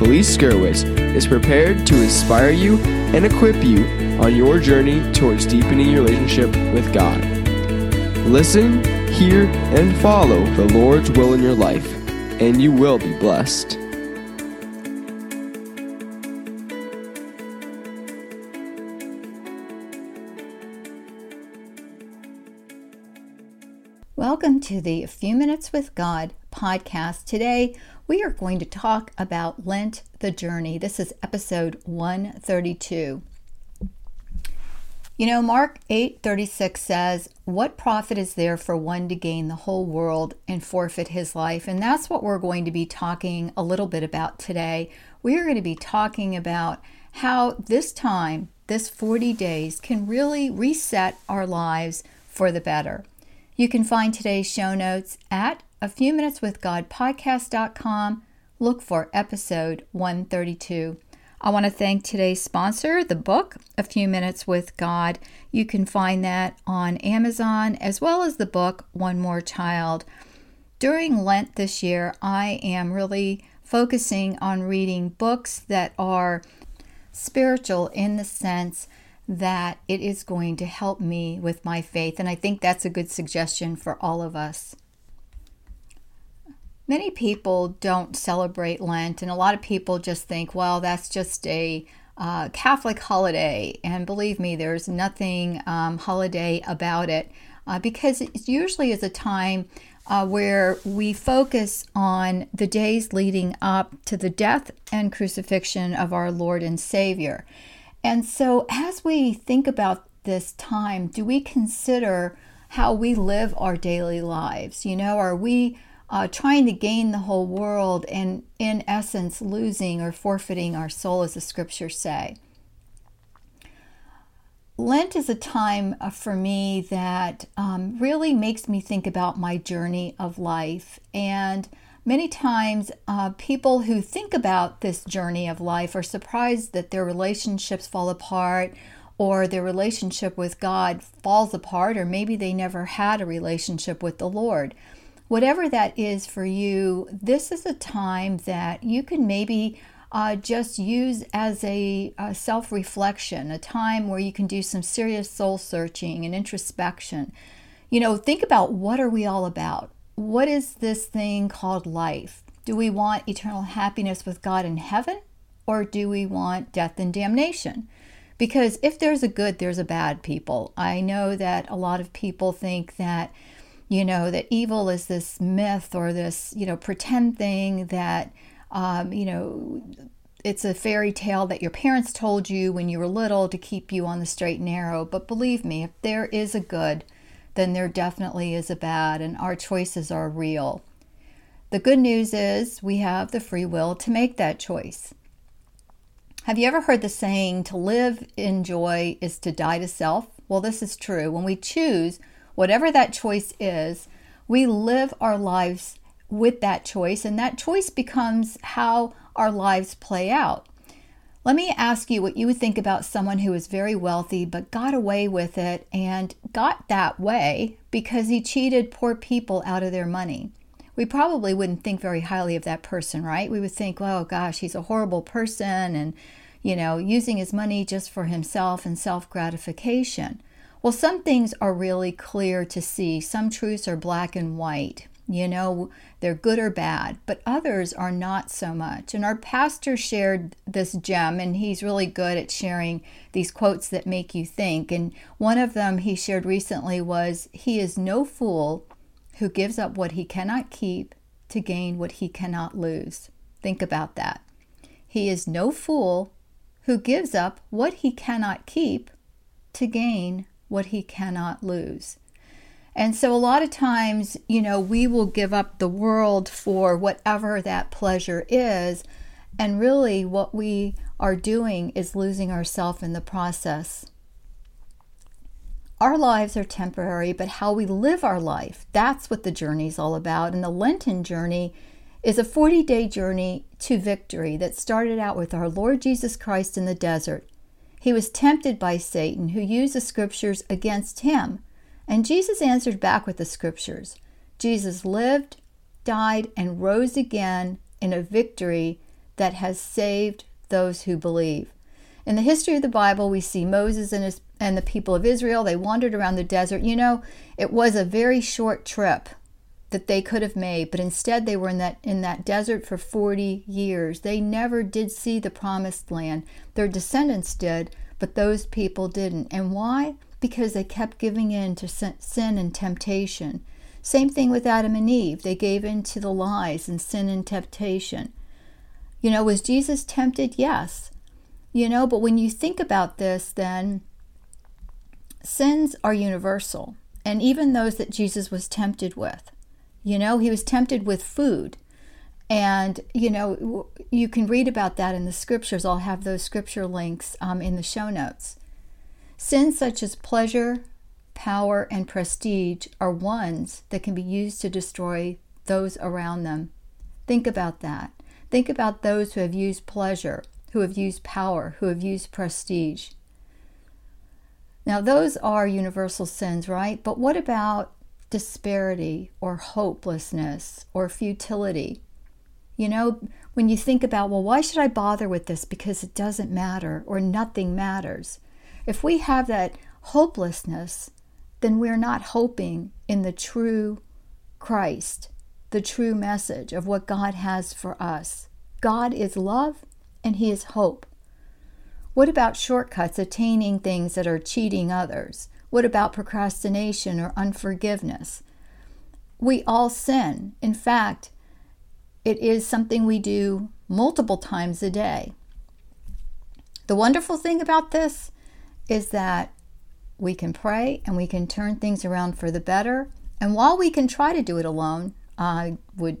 [0.00, 3.84] Felice Gerwitz is prepared to inspire you and equip you
[4.18, 7.22] on your journey towards deepening your relationship with God.
[8.26, 9.44] Listen, hear,
[9.76, 11.86] and follow the Lord's will in your life,
[12.40, 13.76] and you will be blessed.
[24.16, 27.24] Welcome to the Few Minutes with God podcast.
[27.24, 27.74] Today,
[28.10, 30.78] we are going to talk about Lent the Journey.
[30.78, 33.22] This is episode 132.
[35.16, 39.86] You know, Mark 8:36 says, "What profit is there for one to gain the whole
[39.86, 43.86] world and forfeit his life?" And that's what we're going to be talking a little
[43.86, 44.90] bit about today.
[45.22, 46.82] We are going to be talking about
[47.22, 53.04] how this time, this 40 days can really reset our lives for the better.
[53.60, 58.22] You can find today's show notes at a few minutes with God podcast.com.
[58.58, 60.96] Look for episode 132.
[61.42, 65.18] I want to thank today's sponsor, the book, A Few Minutes with God.
[65.50, 70.06] You can find that on Amazon as well as the book, One More Child.
[70.78, 76.40] During Lent this year, I am really focusing on reading books that are
[77.12, 78.88] spiritual in the sense
[79.30, 82.18] that it is going to help me with my faith.
[82.18, 84.74] And I think that's a good suggestion for all of us.
[86.88, 91.46] Many people don't celebrate Lent, and a lot of people just think, well, that's just
[91.46, 91.86] a
[92.18, 93.78] uh, Catholic holiday.
[93.84, 97.30] And believe me, there's nothing um, holiday about it
[97.68, 99.68] uh, because it usually is a time
[100.08, 106.12] uh, where we focus on the days leading up to the death and crucifixion of
[106.12, 107.46] our Lord and Savior.
[108.02, 112.38] And so, as we think about this time, do we consider
[112.70, 114.86] how we live our daily lives?
[114.86, 115.78] You know, are we
[116.10, 121.22] uh, trying to gain the whole world and, in essence, losing or forfeiting our soul,
[121.22, 122.36] as the scriptures say.
[124.76, 129.56] Lent is a time uh, for me that um, really makes me think about my
[129.56, 130.98] journey of life.
[131.14, 131.68] And
[132.04, 137.04] many times, uh, people who think about this journey of life are surprised that their
[137.04, 138.74] relationships fall apart
[139.18, 144.18] or their relationship with God falls apart, or maybe they never had a relationship with
[144.18, 144.74] the Lord
[145.30, 150.76] whatever that is for you, this is a time that you can maybe uh, just
[150.76, 155.56] use as a, a self reflection, a time where you can do some serious soul
[155.56, 157.32] searching and introspection.
[157.90, 159.92] You know, think about what are we all about?
[160.20, 162.42] What is this thing called life?
[162.66, 165.22] Do we want eternal happiness with God in heaven
[165.66, 167.88] or do we want death and damnation?
[168.36, 170.74] Because if there's a good, there's a bad, people.
[170.76, 173.32] I know that a lot of people think that
[173.88, 178.30] you know, that evil is this myth or this, you know, pretend thing that,
[178.70, 179.82] um, you know,
[180.44, 183.90] it's a fairy tale that your parents told you when you were little to keep
[183.90, 185.06] you on the straight and narrow.
[185.06, 187.04] But believe me, if there is a good,
[187.54, 190.82] then there definitely is a bad, and our choices are real.
[191.70, 195.14] The good news is we have the free will to make that choice.
[196.44, 200.26] Have you ever heard the saying, to live in joy is to die to self?
[200.48, 201.30] Well, this is true.
[201.30, 202.18] When we choose,
[202.54, 204.08] whatever that choice is,
[204.48, 205.98] we live our lives
[206.28, 210.66] with that choice, and that choice becomes how our lives play out.
[211.42, 214.70] Let me ask you what you would think about someone who is very wealthy but
[214.70, 219.90] got away with it and got that way because he cheated poor people out of
[219.90, 220.50] their money.
[220.96, 223.50] We probably wouldn't think very highly of that person, right?
[223.50, 226.12] We would think, oh gosh, he's a horrible person and,
[226.62, 230.42] you know, using his money just for himself and self gratification.
[230.82, 235.08] Well, some things are really clear to see, some truths are black and white.
[235.30, 239.14] You know, they're good or bad, but others are not so much.
[239.14, 243.00] And our pastor shared this gem, and he's really good at sharing
[243.30, 244.90] these quotes that make you think.
[244.90, 248.84] And one of them he shared recently was He is no fool
[249.38, 251.14] who gives up what he cannot keep
[251.50, 253.30] to gain what he cannot lose.
[253.62, 254.42] Think about that.
[255.06, 256.32] He is no fool
[256.82, 259.10] who gives up what he cannot keep
[259.74, 262.16] to gain what he cannot lose.
[263.00, 266.98] And so, a lot of times, you know, we will give up the world for
[266.98, 269.04] whatever that pleasure is.
[269.58, 274.04] And really, what we are doing is losing ourselves in the process.
[275.98, 279.98] Our lives are temporary, but how we live our life, that's what the journey is
[279.98, 280.52] all about.
[280.52, 281.72] And the Lenten journey
[282.22, 286.76] is a 40 day journey to victory that started out with our Lord Jesus Christ
[286.76, 287.48] in the desert.
[287.98, 291.60] He was tempted by Satan, who used the scriptures against him
[292.10, 294.16] and Jesus answered back with the scriptures.
[294.58, 295.58] Jesus lived,
[296.02, 298.98] died, and rose again in a victory
[299.36, 301.72] that has saved those who believe.
[302.26, 305.24] In the history of the Bible, we see Moses and, his, and the people of
[305.24, 305.62] Israel.
[305.62, 306.82] They wandered around the desert.
[306.82, 307.22] You know,
[307.56, 309.28] it was a very short trip
[309.90, 312.98] that they could have made, but instead they were in that in that desert for
[312.98, 314.20] 40 years.
[314.20, 316.42] They never did see the promised land.
[316.74, 319.46] Their descendants did, but those people didn't.
[319.52, 320.14] And why?
[320.40, 323.64] Because they kept giving in to sin and temptation.
[324.02, 325.42] Same thing with Adam and Eve.
[325.42, 328.32] They gave in to the lies and sin and temptation.
[329.20, 330.54] You know, was Jesus tempted?
[330.56, 331.10] Yes.
[331.72, 334.00] You know, but when you think about this, then
[335.42, 339.50] sins are universal, and even those that Jesus was tempted with.
[340.02, 341.76] You know, he was tempted with food.
[342.48, 345.84] And, you know, you can read about that in the scriptures.
[345.84, 348.56] I'll have those scripture links um, in the show notes.
[349.42, 350.84] Sins such as pleasure,
[351.32, 356.70] power, and prestige are ones that can be used to destroy those around them.
[357.26, 358.12] Think about that.
[358.50, 363.12] Think about those who have used pleasure, who have used power, who have used prestige.
[364.84, 367.02] Now, those are universal sins, right?
[367.02, 367.92] But what about
[368.28, 372.02] disparity or hopelessness or futility?
[372.76, 373.20] You know,
[373.54, 375.64] when you think about, well, why should I bother with this?
[375.64, 378.38] Because it doesn't matter or nothing matters.
[378.90, 381.12] If we have that hopelessness,
[381.60, 384.02] then we're not hoping in the true
[384.58, 385.28] Christ,
[385.70, 388.48] the true message of what God has for us.
[388.80, 389.84] God is love
[390.24, 391.06] and He is hope.
[392.14, 395.48] What about shortcuts attaining things that are cheating others?
[395.70, 398.42] What about procrastination or unforgiveness?
[399.38, 400.56] We all sin.
[400.60, 401.30] In fact,
[402.24, 405.32] it is something we do multiple times a day.
[406.88, 408.32] The wonderful thing about this
[408.90, 409.52] is that
[410.18, 413.08] we can pray and we can turn things around for the better.
[413.40, 416.18] And while we can try to do it alone, I would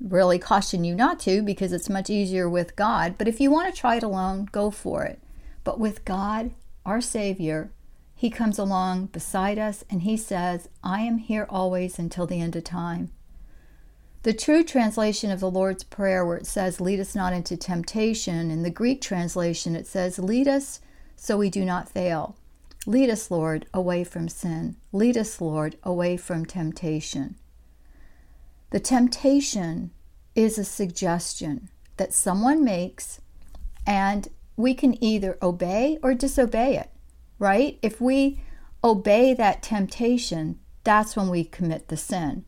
[0.00, 3.14] really caution you not to because it's much easier with God.
[3.16, 5.20] But if you want to try it alone, go for it.
[5.64, 6.50] But with God,
[6.84, 7.70] our Savior,
[8.14, 12.56] He comes along beside us and He says, I am here always until the end
[12.56, 13.10] of time.
[14.24, 18.50] The true translation of the Lord's Prayer, where it says, Lead us not into temptation,
[18.50, 20.80] in the Greek translation, it says, Lead us
[21.16, 22.36] so we do not fail.
[22.86, 24.76] Lead us, Lord, away from sin.
[24.92, 27.36] Lead us, Lord, away from temptation.
[28.70, 29.90] The temptation
[30.34, 33.20] is a suggestion that someone makes,
[33.86, 36.90] and we can either obey or disobey it,
[37.38, 37.78] right?
[37.82, 38.40] If we
[38.84, 42.44] obey that temptation, that's when we commit the sin.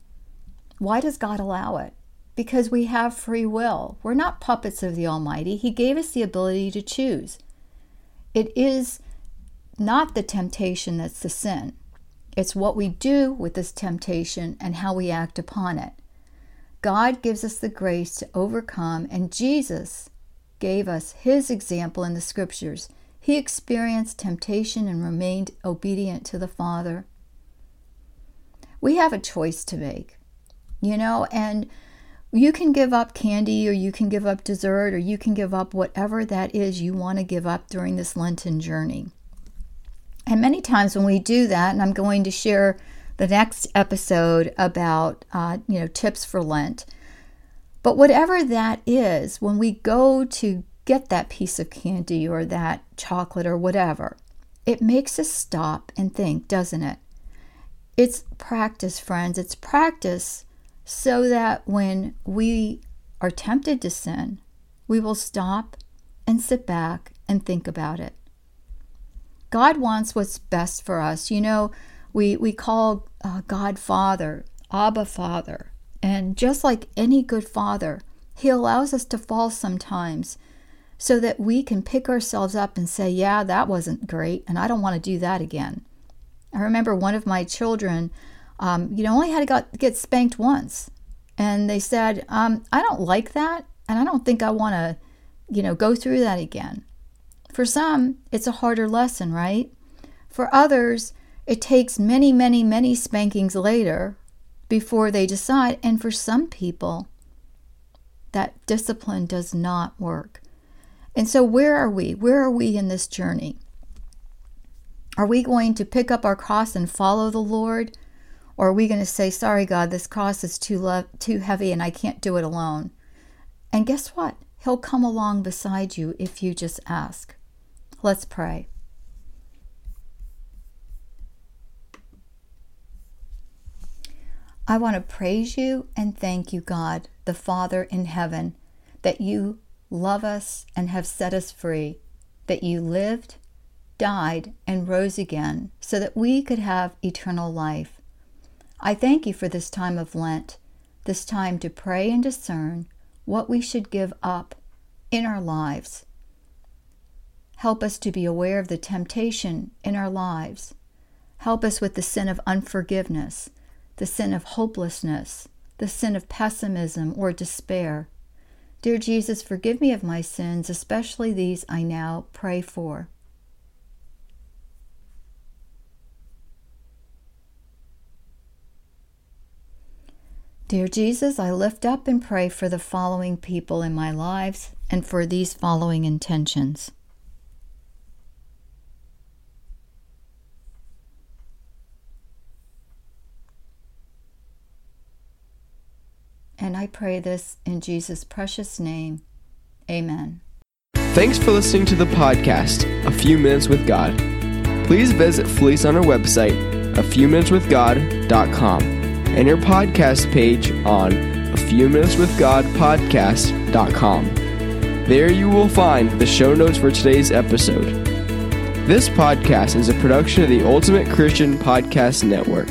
[0.79, 1.95] Why does God allow it?
[2.37, 3.99] Because we have free will.
[4.03, 5.57] We're not puppets of the Almighty.
[5.57, 7.39] He gave us the ability to choose.
[8.35, 9.01] It is
[9.79, 11.73] not the temptation that's the sin.
[12.37, 15.93] It's what we do with this temptation and how we act upon it.
[16.83, 20.11] God gives us the grace to overcome, and Jesus
[20.61, 22.89] gave us his example in the scriptures.
[23.21, 27.07] He experienced temptation and remained obedient to the Father.
[28.81, 30.17] We have a choice to make,
[30.81, 31.69] you know, and
[32.33, 35.55] you can give up candy or you can give up dessert or you can give
[35.55, 39.07] up whatever that is you want to give up during this Lenten journey.
[40.27, 42.77] And many times when we do that, and I'm going to share
[43.17, 46.85] the next episode about uh, you know tips for Lent.
[47.83, 52.85] But whatever that is, when we go to get that piece of candy or that
[52.97, 54.19] chocolate or whatever,
[54.67, 56.99] it makes us stop and think, doesn't it?
[57.97, 59.39] It's practice, friends.
[59.39, 60.45] It's practice
[60.91, 62.81] so that when we
[63.21, 64.41] are tempted to sin,
[64.87, 65.77] we will stop
[66.27, 68.15] and sit back and think about it.
[69.51, 71.31] God wants what's best for us.
[71.31, 71.73] You know,
[72.15, 74.47] we, we call uh, God Father.
[74.73, 75.73] Abba Father.
[76.03, 78.01] And just like any good father,
[78.35, 80.39] He allows us to fall sometimes
[80.97, 84.67] so that we can pick ourselves up and say, Yeah, that wasn't great, and I
[84.67, 85.85] don't want to do that again.
[86.55, 88.11] I remember one of my children,
[88.59, 90.91] um, you know, only had to got, get spanked once.
[91.37, 94.97] And they said, um, I don't like that, and I don't think I want to,
[95.49, 96.85] you know, go through that again.
[97.53, 99.71] For some, it's a harder lesson, right?
[100.29, 101.13] For others,
[101.47, 104.17] it takes many, many, many spankings later
[104.69, 105.79] before they decide.
[105.83, 107.09] And for some people,
[108.33, 110.43] that discipline does not work.
[111.17, 112.15] And so, where are we?
[112.15, 113.57] Where are we in this journey?
[115.17, 117.97] Are we going to pick up our cross and follow the Lord?
[118.59, 121.71] Or are we going to say, Sorry, God, this cross is too, lo- too heavy
[121.71, 122.91] and I can't do it alone?
[123.73, 124.37] And guess what?
[124.65, 127.37] He'll come along beside you if you just ask.
[128.03, 128.69] Let's pray.
[134.67, 138.57] I want to praise you and thank you, God, the Father in heaven,
[139.03, 142.01] that you love us and have set us free,
[142.49, 143.37] that you lived,
[143.99, 147.98] died, and rose again so that we could have eternal life.
[148.81, 150.59] I thank you for this time of Lent,
[151.05, 152.87] this time to pray and discern
[153.25, 154.55] what we should give up
[155.11, 156.07] in our lives.
[157.57, 160.75] Help us to be aware of the temptation in our lives.
[161.39, 163.51] Help us with the sin of unforgiveness
[163.99, 168.09] the sin of hopelessness, the sin of pessimism or despair.
[168.81, 173.09] Dear Jesus, forgive me of my sins, especially these I now pray for.
[180.69, 185.07] Dear Jesus, I lift up and pray for the following people in my lives and
[185.07, 186.91] for these following intentions.
[196.59, 199.23] And I pray this in Jesus' precious name.
[199.91, 200.43] Amen.
[200.95, 204.19] Thanks for listening to the podcast, A Few Minutes with God.
[204.87, 206.53] Please visit Felice on our website,
[206.99, 207.03] a
[209.37, 211.13] and your podcast page on
[211.53, 214.35] a few minutes with God podcast.com.
[215.07, 218.05] There you will find the show notes for today's episode.
[218.87, 222.69] This podcast is a production of the Ultimate Christian Podcast Network.